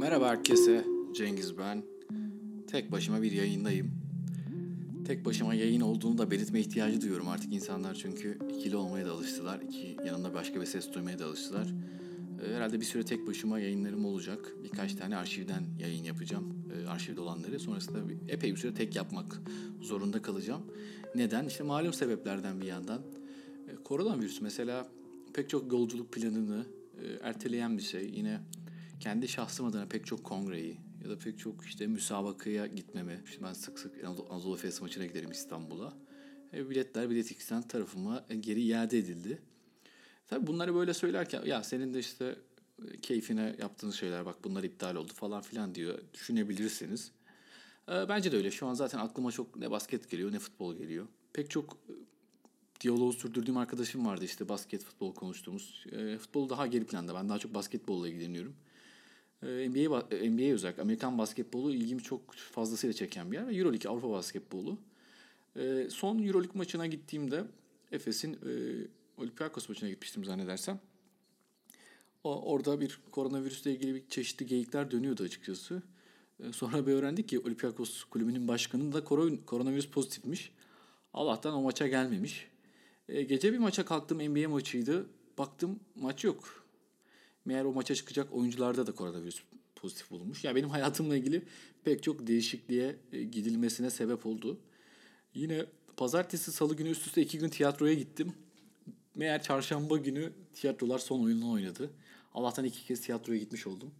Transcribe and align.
Merhaba 0.00 0.28
herkese, 0.28 0.84
Cengiz 1.14 1.58
ben. 1.58 1.82
Tek 2.66 2.92
başıma 2.92 3.22
bir 3.22 3.32
yayındayım. 3.32 3.90
Tek 5.06 5.24
başıma 5.24 5.54
yayın 5.54 5.80
olduğunu 5.80 6.18
da 6.18 6.30
belirtme 6.30 6.60
ihtiyacı 6.60 7.00
duyuyorum 7.00 7.28
artık 7.28 7.52
insanlar 7.52 7.94
çünkü 7.94 8.38
ikili 8.56 8.76
olmaya 8.76 9.06
da 9.06 9.12
alıştılar. 9.12 9.60
İki 9.60 9.96
yanında 10.06 10.34
başka 10.34 10.60
bir 10.60 10.66
ses 10.66 10.92
duymaya 10.92 11.18
da 11.18 11.26
alıştılar. 11.26 11.66
Ee, 12.44 12.54
herhalde 12.54 12.80
bir 12.80 12.84
süre 12.84 13.04
tek 13.04 13.26
başıma 13.26 13.60
yayınlarım 13.60 14.04
olacak. 14.04 14.54
Birkaç 14.64 14.94
tane 14.94 15.16
arşivden 15.16 15.64
yayın 15.78 16.04
yapacağım. 16.04 16.64
Ee, 16.74 16.86
arşivde 16.86 17.20
olanları. 17.20 17.60
Sonrasında 17.60 17.98
epey 18.28 18.52
bir 18.52 18.56
süre 18.56 18.74
tek 18.74 18.96
yapmak 18.96 19.40
zorunda 19.80 20.22
kalacağım. 20.22 20.62
Neden? 21.14 21.46
İşte 21.46 21.64
malum 21.64 21.92
sebeplerden 21.92 22.60
bir 22.60 22.66
yandan. 22.66 23.02
Ee, 23.68 23.74
koronavirüs 23.84 24.40
mesela 24.40 24.88
pek 25.34 25.50
çok 25.50 25.72
yolculuk 25.72 26.12
planını 26.12 26.66
e, 27.02 27.28
erteleyen 27.28 27.78
bir 27.78 27.82
şey. 27.82 28.10
Yine 28.14 28.40
kendi 29.00 29.28
şahsım 29.28 29.66
adına 29.66 29.86
pek 29.86 30.06
çok 30.06 30.24
kongreyi 30.24 30.76
ya 31.04 31.10
da 31.10 31.18
pek 31.18 31.38
çok 31.38 31.66
işte 31.66 31.86
müsabakaya 31.86 32.66
gitmemi. 32.66 33.22
İşte 33.24 33.42
ben 33.42 33.52
sık 33.52 33.78
sık 33.78 34.04
Anadolu 34.04 34.54
Efes 34.54 34.80
maçına 34.80 35.06
giderim 35.06 35.30
İstanbul'a. 35.30 35.94
E, 36.54 36.70
biletler 36.70 37.10
Bilet 37.10 37.30
X'ten 37.30 37.62
tarafıma 37.62 38.24
geri 38.40 38.62
iade 38.62 38.98
edildi. 38.98 39.42
Tabii 40.26 40.46
bunları 40.46 40.74
böyle 40.74 40.94
söylerken 40.94 41.42
ya 41.44 41.62
senin 41.62 41.94
de 41.94 41.98
işte 41.98 42.36
e, 42.88 42.96
keyfine 42.96 43.56
yaptığın 43.60 43.90
şeyler 43.90 44.26
bak 44.26 44.36
bunlar 44.44 44.62
iptal 44.62 44.94
oldu 44.96 45.12
falan 45.14 45.42
filan 45.42 45.74
diyor 45.74 45.98
düşünebilirsiniz. 46.14 47.12
E, 47.88 48.08
bence 48.08 48.32
de 48.32 48.36
öyle. 48.36 48.50
Şu 48.50 48.66
an 48.66 48.74
zaten 48.74 48.98
aklıma 48.98 49.32
çok 49.32 49.56
ne 49.56 49.70
basket 49.70 50.10
geliyor 50.10 50.32
ne 50.32 50.38
futbol 50.38 50.76
geliyor. 50.76 51.06
Pek 51.32 51.50
çok 51.50 51.78
e, 51.88 51.92
diyaloğu 52.80 53.12
sürdürdüğüm 53.12 53.56
arkadaşım 53.56 54.06
vardı 54.06 54.24
işte 54.24 54.48
basket 54.48 54.84
futbol 54.84 55.14
konuştuğumuz. 55.14 55.84
E, 55.92 56.18
futbol 56.18 56.48
daha 56.48 56.66
geri 56.66 56.86
planda. 56.86 57.14
Ben 57.14 57.28
daha 57.28 57.38
çok 57.38 57.54
basketbolla 57.54 58.08
ilgileniyorum. 58.08 58.54
NBA, 59.42 60.00
NBA 60.30 60.54
özellikle 60.54 60.82
Amerikan 60.82 61.18
basketbolu 61.18 61.74
ilgimi 61.74 62.02
çok 62.02 62.34
fazlasıyla 62.34 62.94
çeken 62.94 63.32
bir 63.32 63.36
yer. 63.36 63.58
Euroleague 63.58 63.90
Avrupa 63.90 64.10
basketbolu. 64.10 64.78
E, 65.56 65.86
son 65.90 66.18
Euroleague 66.18 66.58
maçına 66.58 66.86
gittiğimde 66.86 67.44
Efes'in 67.92 68.32
e, 68.32 68.50
Olympiakos 69.18 69.68
maçına 69.68 69.88
gitmiştim 69.88 70.24
zannedersem. 70.24 70.80
Orada 72.24 72.80
bir 72.80 73.00
koronavirüsle 73.10 73.72
ilgili 73.72 73.94
bir 73.94 74.08
çeşitli 74.08 74.46
geyikler 74.46 74.90
dönüyordu 74.90 75.22
açıkçası. 75.22 75.82
E, 76.40 76.52
sonra 76.52 76.86
bir 76.86 76.92
öğrendik 76.92 77.28
ki 77.28 77.40
Olympiakos 77.40 78.04
kulübünün 78.04 78.48
başkanı 78.48 78.92
da 78.92 79.04
koronavirüs 79.46 79.88
pozitifmiş. 79.88 80.52
Allah'tan 81.14 81.54
o 81.54 81.62
maça 81.62 81.88
gelmemiş. 81.88 82.48
E, 83.08 83.22
gece 83.22 83.52
bir 83.52 83.58
maça 83.58 83.84
kalktım 83.84 84.18
NBA 84.18 84.48
maçıydı. 84.48 85.06
Baktım 85.38 85.80
maç 85.96 86.24
yok. 86.24 86.59
Meğer 87.44 87.64
o 87.64 87.72
maça 87.72 87.94
çıkacak 87.94 88.32
oyuncularda 88.32 88.86
da 88.86 88.92
koronavirüs 88.92 89.42
pozitif 89.76 90.10
bulunmuş. 90.10 90.44
Yani 90.44 90.56
benim 90.56 90.68
hayatımla 90.70 91.16
ilgili 91.16 91.42
pek 91.84 92.02
çok 92.02 92.26
değişikliğe 92.26 92.96
e, 93.12 93.22
gidilmesine 93.22 93.90
sebep 93.90 94.26
oldu. 94.26 94.60
Yine 95.34 95.66
pazartesi, 95.96 96.52
salı 96.52 96.76
günü 96.76 96.88
üst 96.88 97.06
üste 97.06 97.22
iki 97.22 97.38
gün 97.38 97.48
tiyatroya 97.48 97.94
gittim. 97.94 98.32
Meğer 99.14 99.42
çarşamba 99.42 99.96
günü 99.96 100.32
tiyatrolar 100.54 100.98
son 100.98 101.24
oyununu 101.24 101.50
oynadı. 101.50 101.90
Allah'tan 102.34 102.64
iki 102.64 102.86
kez 102.86 103.00
tiyatroya 103.00 103.38
gitmiş 103.38 103.66
oldum. 103.66 103.90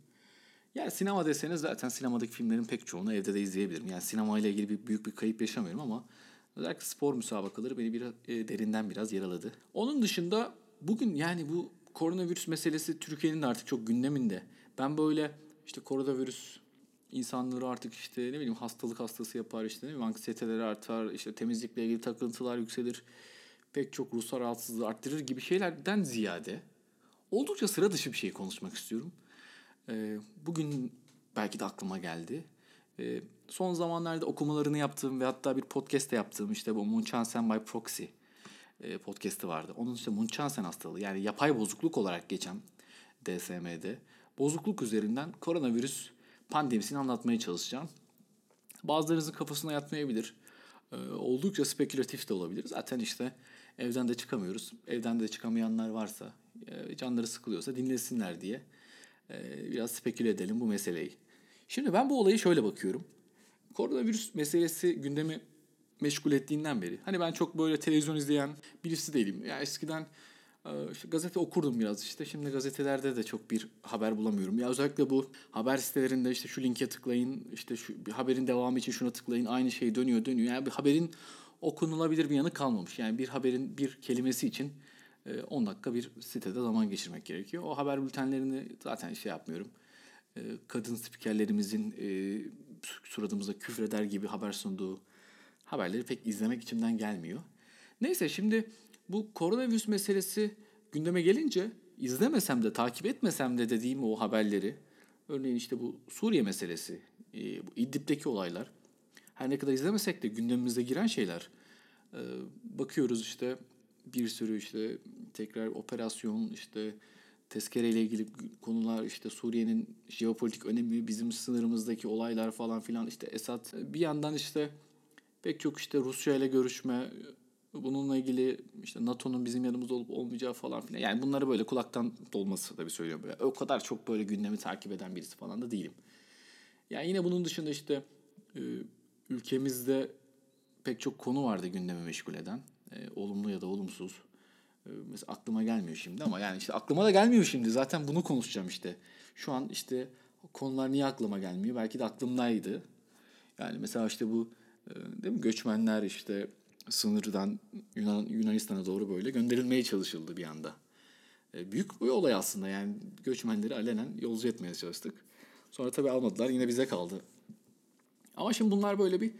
Yani 0.74 0.90
sinema 0.90 1.26
deseniz 1.26 1.60
zaten 1.60 1.88
sinemadaki 1.88 2.32
filmlerin 2.32 2.64
pek 2.64 2.86
çoğunu 2.86 3.14
evde 3.14 3.34
de 3.34 3.40
izleyebilirim. 3.40 3.90
Yani 3.90 4.02
sinema 4.02 4.38
ile 4.38 4.50
ilgili 4.50 4.68
bir, 4.68 4.86
büyük 4.86 5.06
bir 5.06 5.10
kayıp 5.10 5.40
yaşamıyorum 5.40 5.80
ama 5.80 6.04
özellikle 6.56 6.84
spor 6.84 7.14
müsabakaları 7.14 7.78
beni 7.78 7.92
biraz 7.92 8.12
e, 8.28 8.48
derinden 8.48 8.90
biraz 8.90 9.12
yaraladı. 9.12 9.52
Onun 9.74 10.02
dışında 10.02 10.54
bugün 10.80 11.14
yani 11.14 11.48
bu 11.48 11.72
koronavirüs 11.94 12.48
meselesi 12.48 12.98
Türkiye'nin 12.98 13.42
de 13.42 13.46
artık 13.46 13.66
çok 13.66 13.86
gündeminde. 13.86 14.42
Ben 14.78 14.98
böyle 14.98 15.32
işte 15.66 15.80
koronavirüs 15.80 16.60
insanları 17.12 17.68
artık 17.68 17.94
işte 17.94 18.22
ne 18.22 18.32
bileyim 18.32 18.54
hastalık 18.54 19.00
hastası 19.00 19.38
yapar 19.38 19.64
işte 19.64 19.86
ne 19.86 19.90
bileyim 19.90 20.62
artar 20.62 21.10
işte 21.10 21.34
temizlikle 21.34 21.84
ilgili 21.84 22.00
takıntılar 22.00 22.58
yükselir 22.58 23.02
pek 23.72 23.92
çok 23.92 24.14
ruhsal 24.14 24.40
rahatsızlığı 24.40 24.86
arttırır 24.86 25.20
gibi 25.20 25.40
şeylerden 25.40 26.02
ziyade 26.02 26.60
oldukça 27.30 27.68
sıra 27.68 27.92
dışı 27.92 28.12
bir 28.12 28.16
şey 28.16 28.32
konuşmak 28.32 28.74
istiyorum. 28.74 29.12
Ee, 29.88 30.18
bugün 30.46 30.92
belki 31.36 31.58
de 31.60 31.64
aklıma 31.64 31.98
geldi. 31.98 32.44
Ee, 32.98 33.20
son 33.48 33.74
zamanlarda 33.74 34.26
okumalarını 34.26 34.78
yaptığım 34.78 35.20
ve 35.20 35.24
hatta 35.24 35.56
bir 35.56 35.62
podcast 35.62 36.10
de 36.10 36.16
yaptığım 36.16 36.52
işte 36.52 36.74
bu 36.74 36.84
Munchausen 36.84 37.50
by 37.50 37.58
Proxy 37.58 38.04
podcast'i 39.04 39.48
vardı. 39.48 39.72
Onun 39.76 39.94
işte 39.94 40.10
Munchausen 40.10 40.64
hastalığı 40.64 41.00
yani 41.00 41.22
yapay 41.22 41.58
bozukluk 41.58 41.98
olarak 41.98 42.28
geçen 42.28 42.56
DSM'de 43.26 43.98
bozukluk 44.38 44.82
üzerinden 44.82 45.32
koronavirüs 45.32 46.10
pandemisini 46.50 46.98
anlatmaya 46.98 47.38
çalışacağım. 47.38 47.88
Bazılarınızın 48.84 49.32
kafasına 49.32 49.72
yatmayabilir. 49.72 50.34
Ee, 50.92 50.96
oldukça 50.96 51.64
spekülatif 51.64 52.28
de 52.28 52.34
olabilir. 52.34 52.64
Zaten 52.66 52.98
işte 52.98 53.32
evden 53.78 54.08
de 54.08 54.14
çıkamıyoruz. 54.14 54.72
Evden 54.86 55.20
de 55.20 55.28
çıkamayanlar 55.28 55.88
varsa, 55.88 56.32
e, 56.66 56.96
canları 56.96 57.26
sıkılıyorsa 57.26 57.76
dinlesinler 57.76 58.40
diye 58.40 58.62
e, 59.30 59.70
biraz 59.70 59.90
speküle 59.90 60.28
edelim 60.28 60.60
bu 60.60 60.66
meseleyi. 60.66 61.16
Şimdi 61.68 61.92
ben 61.92 62.10
bu 62.10 62.20
olayı 62.20 62.38
şöyle 62.38 62.64
bakıyorum. 62.64 63.04
Koronavirüs 63.74 64.34
meselesi 64.34 64.94
gündemi 64.94 65.40
meşgul 66.00 66.32
ettiğinden 66.32 66.82
beri. 66.82 66.98
Hani 67.04 67.20
ben 67.20 67.32
çok 67.32 67.58
böyle 67.58 67.80
televizyon 67.80 68.16
izleyen 68.16 68.50
birisi 68.84 69.12
değilim. 69.12 69.44
Ya 69.44 69.60
eskiden 69.60 70.06
e, 70.66 70.70
işte 70.92 71.08
gazete 71.08 71.38
okurdum 71.38 71.80
biraz 71.80 72.02
işte. 72.02 72.24
Şimdi 72.24 72.50
gazetelerde 72.50 73.16
de 73.16 73.22
çok 73.22 73.50
bir 73.50 73.68
haber 73.82 74.16
bulamıyorum. 74.16 74.58
Ya 74.58 74.68
özellikle 74.68 75.10
bu 75.10 75.30
haber 75.50 75.76
sitelerinde 75.76 76.30
işte 76.30 76.48
şu 76.48 76.62
linke 76.62 76.88
tıklayın, 76.88 77.48
işte 77.52 77.76
şu 77.76 78.06
bir 78.06 78.12
haberin 78.12 78.46
devamı 78.46 78.78
için 78.78 78.92
şuna 78.92 79.10
tıklayın. 79.10 79.46
Aynı 79.46 79.70
şey 79.70 79.94
dönüyor, 79.94 80.24
dönüyor. 80.24 80.54
Yani 80.54 80.66
bir 80.66 80.70
haberin 80.70 81.10
okunulabilir 81.60 82.30
bir 82.30 82.34
yanı 82.34 82.50
kalmamış. 82.50 82.98
Yani 82.98 83.18
bir 83.18 83.28
haberin 83.28 83.78
bir 83.78 83.98
kelimesi 84.02 84.46
için 84.46 84.72
10 85.48 85.66
dakika 85.66 85.94
bir 85.94 86.10
sitede 86.20 86.60
zaman 86.60 86.90
geçirmek 86.90 87.24
gerekiyor. 87.24 87.62
O 87.62 87.78
haber 87.78 88.02
bültenlerini 88.02 88.68
zaten 88.82 89.14
şey 89.14 89.30
yapmıyorum. 89.30 89.68
E, 90.36 90.40
kadın 90.68 90.94
spikerlerimizin 90.94 91.94
suratımıza 93.02 93.52
küfreder 93.52 94.02
gibi 94.02 94.26
haber 94.26 94.52
sunduğu 94.52 95.00
haberleri 95.72 96.02
pek 96.02 96.26
izlemek 96.26 96.62
içimden 96.62 96.98
gelmiyor. 96.98 97.40
Neyse 98.00 98.28
şimdi 98.28 98.70
bu 99.08 99.34
koronavirüs 99.34 99.88
meselesi 99.88 100.54
gündeme 100.92 101.22
gelince 101.22 101.70
izlemesem 101.98 102.62
de 102.62 102.72
takip 102.72 103.06
etmesem 103.06 103.58
de 103.58 103.68
dediğim 103.68 104.04
o 104.04 104.16
haberleri 104.16 104.76
örneğin 105.28 105.56
işte 105.56 105.80
bu 105.80 105.96
Suriye 106.08 106.42
meselesi, 106.42 107.00
e, 107.34 107.66
bu 107.66 107.70
İdlib'deki 107.76 108.28
olaylar 108.28 108.70
her 109.34 109.50
ne 109.50 109.58
kadar 109.58 109.72
izlemesek 109.72 110.22
de 110.22 110.28
gündemimize 110.28 110.82
giren 110.82 111.06
şeyler. 111.06 111.50
E, 112.14 112.18
bakıyoruz 112.64 113.20
işte 113.20 113.56
bir 114.06 114.28
sürü 114.28 114.58
işte 114.58 114.98
tekrar 115.34 115.66
operasyon 115.66 116.48
işte 116.48 116.94
tezkereyle 117.48 118.02
ilgili 118.02 118.26
konular 118.60 119.04
işte 119.04 119.30
Suriye'nin 119.30 119.96
jeopolitik 120.08 120.66
önemi, 120.66 121.08
bizim 121.08 121.32
sınırımızdaki 121.32 122.08
olaylar 122.08 122.50
falan 122.50 122.80
filan 122.80 123.06
işte 123.06 123.26
Esad 123.26 123.92
bir 123.94 124.00
yandan 124.00 124.34
işte 124.34 124.70
Pek 125.42 125.60
çok 125.60 125.78
işte 125.78 125.98
Rusya 125.98 126.34
ile 126.34 126.46
görüşme, 126.46 127.10
bununla 127.74 128.16
ilgili 128.16 128.60
işte 128.82 129.04
NATO'nun 129.04 129.44
bizim 129.44 129.64
yanımızda 129.64 129.94
olup 129.94 130.10
olmayacağı 130.10 130.52
falan 130.52 130.80
filan. 130.80 131.00
Yani 131.00 131.22
bunları 131.22 131.48
böyle 131.48 131.64
kulaktan 131.64 132.12
dolması 132.32 132.76
tabii 132.76 132.90
söylüyorum. 132.90 133.24
Yani 133.30 133.42
o 133.42 133.54
kadar 133.54 133.84
çok 133.84 134.08
böyle 134.08 134.22
gündemi 134.22 134.56
takip 134.56 134.92
eden 134.92 135.16
birisi 135.16 135.36
falan 135.36 135.62
da 135.62 135.70
değilim. 135.70 135.92
Yani 136.90 137.08
yine 137.08 137.24
bunun 137.24 137.44
dışında 137.44 137.70
işte 137.70 138.02
e, 138.56 138.60
ülkemizde 139.30 140.10
pek 140.84 141.00
çok 141.00 141.18
konu 141.18 141.44
vardı 141.44 141.66
gündemi 141.66 142.02
meşgul 142.02 142.34
eden. 142.34 142.60
E, 142.92 142.96
olumlu 143.16 143.50
ya 143.50 143.60
da 143.60 143.66
olumsuz. 143.66 144.12
E, 144.86 144.90
mesela 145.10 145.32
aklıma 145.32 145.62
gelmiyor 145.62 145.96
şimdi 145.96 146.24
ama 146.24 146.40
yani 146.40 146.58
işte 146.58 146.72
aklıma 146.72 147.04
da 147.04 147.10
gelmiyor 147.10 147.44
şimdi. 147.44 147.70
Zaten 147.70 148.08
bunu 148.08 148.22
konuşacağım 148.22 148.68
işte. 148.68 148.96
Şu 149.34 149.52
an 149.52 149.68
işte 149.68 150.08
konular 150.52 150.92
niye 150.92 151.04
aklıma 151.06 151.38
gelmiyor? 151.38 151.76
Belki 151.76 151.98
de 151.98 152.04
aklımdaydı. 152.04 152.82
Yani 153.58 153.78
mesela 153.78 154.06
işte 154.06 154.28
bu 154.28 154.48
değil 154.94 155.34
mi? 155.34 155.40
Göçmenler 155.40 156.02
işte 156.02 156.46
sınırdan 156.88 157.60
Yunan, 157.96 158.26
Yunanistan'a 158.26 158.86
doğru 158.86 159.08
böyle 159.08 159.30
gönderilmeye 159.30 159.82
çalışıldı 159.84 160.36
bir 160.36 160.44
anda. 160.44 160.76
E, 161.54 161.72
büyük 161.72 162.00
bir 162.00 162.08
olay 162.08 162.34
aslında 162.34 162.68
yani 162.68 162.94
göçmenleri 163.24 163.74
alenen 163.74 164.08
yolcu 164.20 164.48
etmeye 164.48 164.74
çalıştık. 164.74 165.14
Sonra 165.70 165.90
tabii 165.90 166.10
almadılar 166.10 166.50
yine 166.50 166.68
bize 166.68 166.86
kaldı. 166.86 167.22
Ama 168.36 168.52
şimdi 168.52 168.70
bunlar 168.70 168.98
böyle 168.98 169.20
bir 169.20 169.32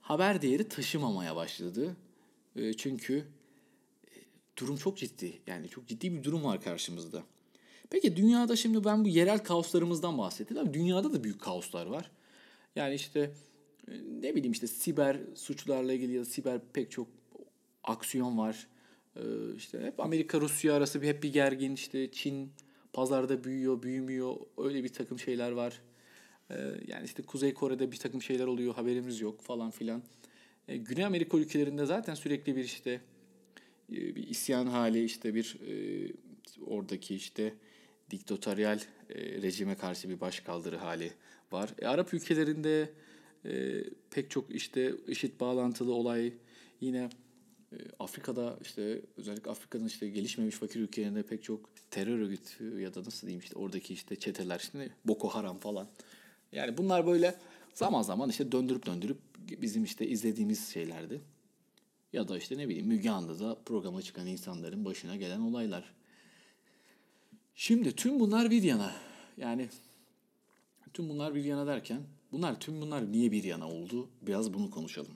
haber 0.00 0.42
değeri 0.42 0.68
taşımamaya 0.68 1.36
başladı. 1.36 1.96
E, 2.56 2.72
çünkü 2.72 3.24
e, 4.06 4.16
durum 4.58 4.76
çok 4.76 4.98
ciddi. 4.98 5.40
Yani 5.46 5.68
çok 5.68 5.88
ciddi 5.88 6.12
bir 6.12 6.24
durum 6.24 6.44
var 6.44 6.60
karşımızda. 6.60 7.22
Peki 7.90 8.16
dünyada 8.16 8.56
şimdi 8.56 8.84
ben 8.84 9.04
bu 9.04 9.08
yerel 9.08 9.38
kaoslarımızdan 9.38 10.18
bahsettim. 10.18 10.74
Dünyada 10.74 11.12
da 11.12 11.24
büyük 11.24 11.40
kaoslar 11.40 11.86
var. 11.86 12.10
Yani 12.76 12.94
işte 12.94 13.32
ne 14.20 14.34
bileyim 14.34 14.52
işte 14.52 14.66
siber 14.66 15.16
suçlarla 15.34 15.92
ilgili 15.92 16.12
ya 16.12 16.20
da 16.20 16.24
siber 16.24 16.60
pek 16.72 16.90
çok 16.90 17.08
aksiyon 17.84 18.38
var. 18.38 18.66
Ee, 19.16 19.20
işte 19.56 19.80
hep 19.80 20.00
Amerika 20.00 20.40
Rusya 20.40 20.74
arası 20.74 21.02
bir 21.02 21.08
hep 21.08 21.22
bir 21.22 21.32
gergin 21.32 21.74
işte 21.74 22.10
Çin 22.12 22.52
pazarda 22.92 23.44
büyüyor, 23.44 23.82
büyümüyor. 23.82 24.36
Öyle 24.58 24.84
bir 24.84 24.88
takım 24.88 25.18
şeyler 25.18 25.50
var. 25.50 25.80
E, 26.50 26.54
yani 26.86 27.04
işte 27.04 27.22
Kuzey 27.22 27.54
Kore'de 27.54 27.92
bir 27.92 27.96
takım 27.96 28.22
şeyler 28.22 28.46
oluyor, 28.46 28.74
haberimiz 28.74 29.20
yok 29.20 29.42
falan 29.42 29.70
filan. 29.70 30.02
E, 30.68 30.76
Güney 30.76 31.04
Amerika 31.04 31.38
ülkelerinde 31.38 31.86
zaten 31.86 32.14
sürekli 32.14 32.56
bir 32.56 32.64
işte 32.64 33.00
e, 33.92 33.96
bir 34.16 34.28
isyan 34.28 34.66
hali, 34.66 35.04
işte 35.04 35.34
bir 35.34 35.56
e, 35.68 36.06
oradaki 36.66 37.14
işte 37.14 37.54
diktatöryal 38.10 38.78
e, 39.10 39.42
rejime 39.42 39.74
karşı 39.74 40.08
bir 40.08 40.20
başkaldırı 40.20 40.76
hali 40.76 41.12
var. 41.52 41.70
E, 41.78 41.86
Arap 41.86 42.14
ülkelerinde 42.14 42.90
e, 43.44 43.84
pek 44.10 44.30
çok 44.30 44.54
işte 44.54 44.94
eşit 45.08 45.40
bağlantılı 45.40 45.94
olay 45.94 46.32
yine 46.80 47.10
e, 47.72 47.76
Afrika'da 47.98 48.58
işte 48.62 49.02
özellikle 49.16 49.50
Afrika'nın 49.50 49.86
işte 49.86 50.08
gelişmemiş 50.08 50.54
fakir 50.54 50.80
ülkelerinde 50.80 51.22
pek 51.22 51.42
çok 51.42 51.70
terör 51.90 52.18
örgütü 52.18 52.80
ya 52.80 52.94
da 52.94 53.00
nasıl 53.04 53.26
diyeyim 53.26 53.40
işte 53.40 53.58
oradaki 53.58 53.94
işte 53.94 54.16
çeteler 54.16 54.58
işte 54.58 54.90
Boko 55.04 55.28
Haram 55.28 55.58
falan. 55.58 55.88
Yani 56.52 56.78
bunlar 56.78 57.06
böyle 57.06 57.34
zaman 57.74 58.02
zaman 58.02 58.30
işte 58.30 58.52
döndürüp 58.52 58.86
döndürüp 58.86 59.18
bizim 59.38 59.84
işte 59.84 60.06
izlediğimiz 60.06 60.68
şeylerdi. 60.68 61.20
Ya 62.12 62.28
da 62.28 62.38
işte 62.38 62.58
ne 62.58 62.68
bileyim 62.68 62.86
Müge 62.86 63.10
Anlı'da 63.10 63.58
programa 63.64 64.02
çıkan 64.02 64.26
insanların 64.26 64.84
başına 64.84 65.16
gelen 65.16 65.40
olaylar. 65.40 65.94
Şimdi 67.54 67.96
tüm 67.96 68.20
bunlar 68.20 68.50
bir 68.50 68.62
yana. 68.62 68.92
Yani 69.36 69.68
tüm 70.94 71.08
bunlar 71.08 71.34
bir 71.34 71.44
yana 71.44 71.66
derken 71.66 72.00
bunlar 72.32 72.60
tüm 72.60 72.80
bunlar 72.80 73.12
niye 73.12 73.32
bir 73.32 73.44
yana 73.44 73.68
oldu? 73.68 74.08
Biraz 74.22 74.54
bunu 74.54 74.70
konuşalım. 74.70 75.14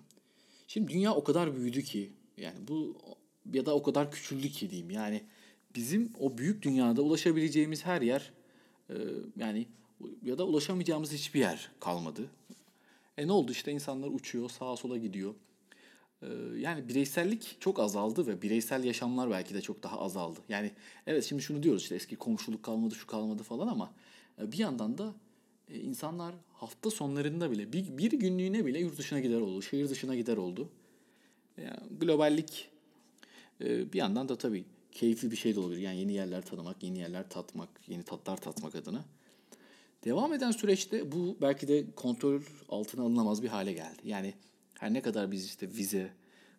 Şimdi 0.69 0.93
dünya 0.93 1.15
o 1.15 1.25
kadar 1.25 1.57
büyüdü 1.57 1.83
ki 1.83 2.13
yani 2.37 2.69
bu 2.69 2.97
ya 3.53 3.67
da 3.67 3.75
o 3.75 3.83
kadar 3.83 4.11
küçüldü 4.11 4.49
ki 4.49 4.71
diyeyim. 4.71 4.91
Yani 4.91 5.23
bizim 5.75 6.13
o 6.21 6.39
büyük 6.39 6.63
dünyada 6.63 7.03
ulaşabileceğimiz 7.03 7.85
her 7.85 8.03
yer 8.03 8.33
e, 8.91 8.95
yani 9.37 9.67
ya 10.23 10.39
da 10.39 10.47
ulaşamayacağımız 10.47 11.13
hiçbir 11.13 11.41
yer 11.41 11.71
kalmadı. 11.81 12.31
E 13.19 13.27
ne 13.27 13.33
oldu 13.33 13.53
işte 13.53 13.73
insanlar 13.73 14.09
uçuyor, 14.09 14.51
sağa 14.51 14.77
sola 14.77 14.97
gidiyor. 14.97 15.35
E, 16.23 16.27
yani 16.59 16.89
bireysellik 16.89 17.57
çok 17.61 17.81
azaldı 17.81 18.27
ve 18.27 18.43
bireysel 18.43 18.85
yaşamlar 18.85 19.31
belki 19.31 19.55
de 19.55 19.63
çok 19.63 19.83
daha 19.83 20.01
azaldı. 20.01 20.41
Yani 20.49 20.71
evet 21.07 21.25
şimdi 21.25 21.43
şunu 21.43 21.63
diyoruz 21.63 21.83
işte 21.83 21.95
eski 21.95 22.17
komşuluk 22.17 22.63
kalmadı, 22.63 22.95
şu 22.95 23.07
kalmadı 23.07 23.43
falan 23.43 23.69
ama 23.69 23.93
e, 24.43 24.53
bir 24.53 24.59
yandan 24.59 24.99
da 24.99 25.15
e, 25.71 25.81
insanlar 25.81 26.35
hafta 26.53 26.91
sonlarında 26.91 27.51
bile 27.51 27.73
bir, 27.73 27.99
bir 27.99 28.13
günlüğüne 28.13 28.67
bile 28.67 28.79
yurt 28.79 28.99
dışına 28.99 29.21
gider 29.21 29.41
oldu, 29.41 29.63
şehir 29.63 29.89
dışına 29.89 30.17
gider 30.17 30.37
oldu. 30.37 30.69
Yani 31.57 31.99
globallik 32.01 32.69
e, 33.61 33.93
bir 33.93 33.99
yandan 33.99 34.29
da 34.29 34.39
tabii 34.39 34.65
keyifli 34.93 35.31
bir 35.31 35.37
şey 35.37 35.55
de 35.55 35.61
olabilir. 35.61 35.81
Yani 35.81 35.99
yeni 35.99 36.13
yerler 36.13 36.43
tanımak, 36.43 36.83
yeni 36.83 36.99
yerler 36.99 37.29
tatmak, 37.31 37.69
yeni 37.89 38.03
tatlar 38.03 38.37
tatmak 38.37 38.75
adına. 38.75 39.05
Devam 40.05 40.33
eden 40.33 40.51
süreçte 40.51 41.13
bu 41.13 41.37
belki 41.41 41.69
de 41.69 41.85
kontrol 41.97 42.43
altına 42.69 43.03
alınamaz 43.03 43.43
bir 43.43 43.49
hale 43.49 43.73
geldi. 43.73 44.03
Yani 44.05 44.35
her 44.75 44.95
ne 44.95 45.03
kadar 45.03 45.33
biz 45.33 45.47
işte 45.47 45.69
vize 45.69 46.13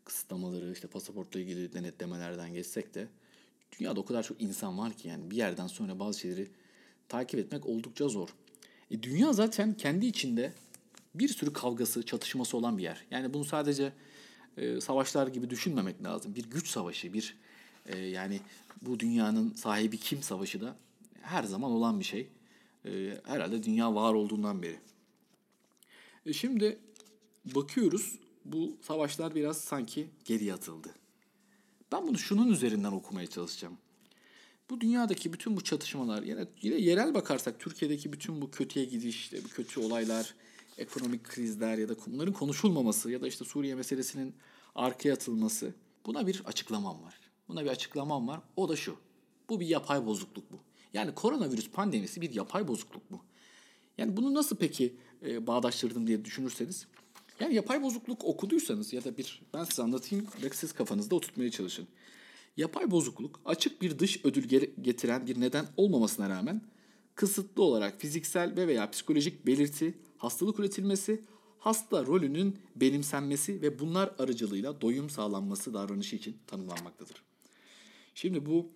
kısıtlamaları, 0.05 0.71
işte 0.71 0.87
pasaportla 0.87 1.39
ilgili 1.39 1.73
denetlemelerden 1.73 2.53
geçsek 2.53 2.95
de 2.95 3.07
dünyada 3.79 3.99
o 3.99 4.05
kadar 4.05 4.23
çok 4.23 4.41
insan 4.41 4.77
var 4.77 4.93
ki 4.93 5.07
yani 5.07 5.31
bir 5.31 5.35
yerden 5.35 5.67
sonra 5.67 5.99
bazı 5.99 6.19
şeyleri 6.19 6.47
takip 7.09 7.39
etmek 7.39 7.65
oldukça 7.65 8.07
zor. 8.07 8.29
E, 8.91 9.03
dünya 9.03 9.33
zaten 9.33 9.73
kendi 9.73 10.05
içinde 10.05 10.53
bir 11.15 11.27
sürü 11.27 11.53
kavgası, 11.53 12.05
çatışması 12.05 12.57
olan 12.57 12.77
bir 12.77 12.83
yer. 12.83 13.05
Yani 13.11 13.33
bunu 13.33 13.45
sadece 13.45 13.93
e, 14.57 14.81
savaşlar 14.81 15.27
gibi 15.27 15.49
düşünmemek 15.49 16.03
lazım. 16.03 16.35
Bir 16.35 16.45
güç 16.49 16.67
savaşı, 16.67 17.13
bir 17.13 17.37
e, 17.85 17.97
yani 17.97 18.39
bu 18.81 18.99
dünyanın 18.99 19.53
sahibi 19.53 19.97
kim 19.97 20.23
savaşı 20.23 20.61
da 20.61 20.75
her 21.21 21.43
zaman 21.43 21.71
olan 21.71 21.99
bir 21.99 22.05
şey. 22.05 22.27
E, 22.85 23.21
herhalde 23.23 23.63
dünya 23.63 23.95
var 23.95 24.13
olduğundan 24.13 24.61
beri. 24.61 24.79
E, 26.25 26.33
şimdi 26.33 26.79
bakıyoruz 27.45 28.19
bu 28.45 28.77
savaşlar 28.81 29.35
biraz 29.35 29.57
sanki 29.57 30.07
geri 30.25 30.53
atıldı. 30.53 30.95
Ben 31.91 32.07
bunu 32.07 32.17
şunun 32.17 32.51
üzerinden 32.51 32.91
okumaya 32.91 33.27
çalışacağım. 33.27 33.77
Bu 34.69 34.81
dünyadaki 34.81 35.33
bütün 35.33 35.57
bu 35.57 35.63
çatışmalar, 35.63 36.23
yine, 36.23 36.47
yine 36.61 36.75
yerel 36.75 37.13
bakarsak 37.13 37.59
Türkiye'deki 37.59 38.13
bütün 38.13 38.41
bu 38.41 38.51
kötüye 38.51 38.85
gidiş, 38.85 39.19
işte 39.19 39.43
bu 39.43 39.47
kötü 39.47 39.79
olaylar, 39.79 40.33
ekonomik 40.77 41.23
krizler 41.23 41.77
ya 41.77 41.89
da 41.89 41.95
bunların 42.07 42.33
konuşulmaması 42.33 43.11
ya 43.11 43.21
da 43.21 43.27
işte 43.27 43.45
Suriye 43.45 43.75
meselesinin 43.75 44.35
arkaya 44.75 45.13
atılması. 45.13 45.73
Buna 46.05 46.27
bir 46.27 46.41
açıklamam 46.45 47.03
var. 47.03 47.19
Buna 47.47 47.63
bir 47.63 47.69
açıklamam 47.69 48.27
var. 48.27 48.41
O 48.55 48.69
da 48.69 48.75
şu. 48.75 48.95
Bu 49.49 49.59
bir 49.59 49.67
yapay 49.67 50.05
bozukluk 50.05 50.51
bu. 50.51 50.59
Yani 50.93 51.15
koronavirüs 51.15 51.69
pandemisi 51.69 52.21
bir 52.21 52.35
yapay 52.35 52.67
bozukluk 52.67 53.11
bu. 53.11 53.19
Yani 53.97 54.17
bunu 54.17 54.33
nasıl 54.33 54.55
peki 54.55 54.95
e, 55.25 55.47
bağdaştırdım 55.47 56.07
diye 56.07 56.25
düşünürseniz. 56.25 56.87
Yani 57.39 57.55
yapay 57.55 57.81
bozukluk 57.83 58.25
okuduysanız 58.25 58.93
ya 58.93 59.03
da 59.03 59.17
bir 59.17 59.41
ben 59.53 59.63
size 59.63 59.83
anlatayım 59.83 60.27
ve 60.43 60.49
siz 60.49 60.73
kafanızda 60.73 61.15
oturtmaya 61.15 61.51
çalışın. 61.51 61.87
Yapay 62.57 62.91
bozukluk 62.91 63.39
açık 63.45 63.81
bir 63.81 63.99
dış 63.99 64.25
ödül 64.25 64.43
getiren 64.81 65.27
bir 65.27 65.41
neden 65.41 65.67
olmamasına 65.77 66.29
rağmen 66.29 66.61
kısıtlı 67.15 67.63
olarak 67.63 68.01
fiziksel 68.01 68.55
ve 68.57 68.67
veya 68.67 68.91
psikolojik 68.91 69.45
belirti, 69.45 69.97
hastalık 70.17 70.59
üretilmesi, 70.59 71.23
hasta 71.59 72.05
rolünün 72.05 72.59
benimsenmesi 72.75 73.61
ve 73.61 73.79
bunlar 73.79 74.15
aracılığıyla 74.19 74.81
doyum 74.81 75.09
sağlanması 75.09 75.73
davranışı 75.73 76.15
için 76.15 76.37
tanımlanmaktadır. 76.47 77.23
Şimdi 78.15 78.45
bu 78.45 78.69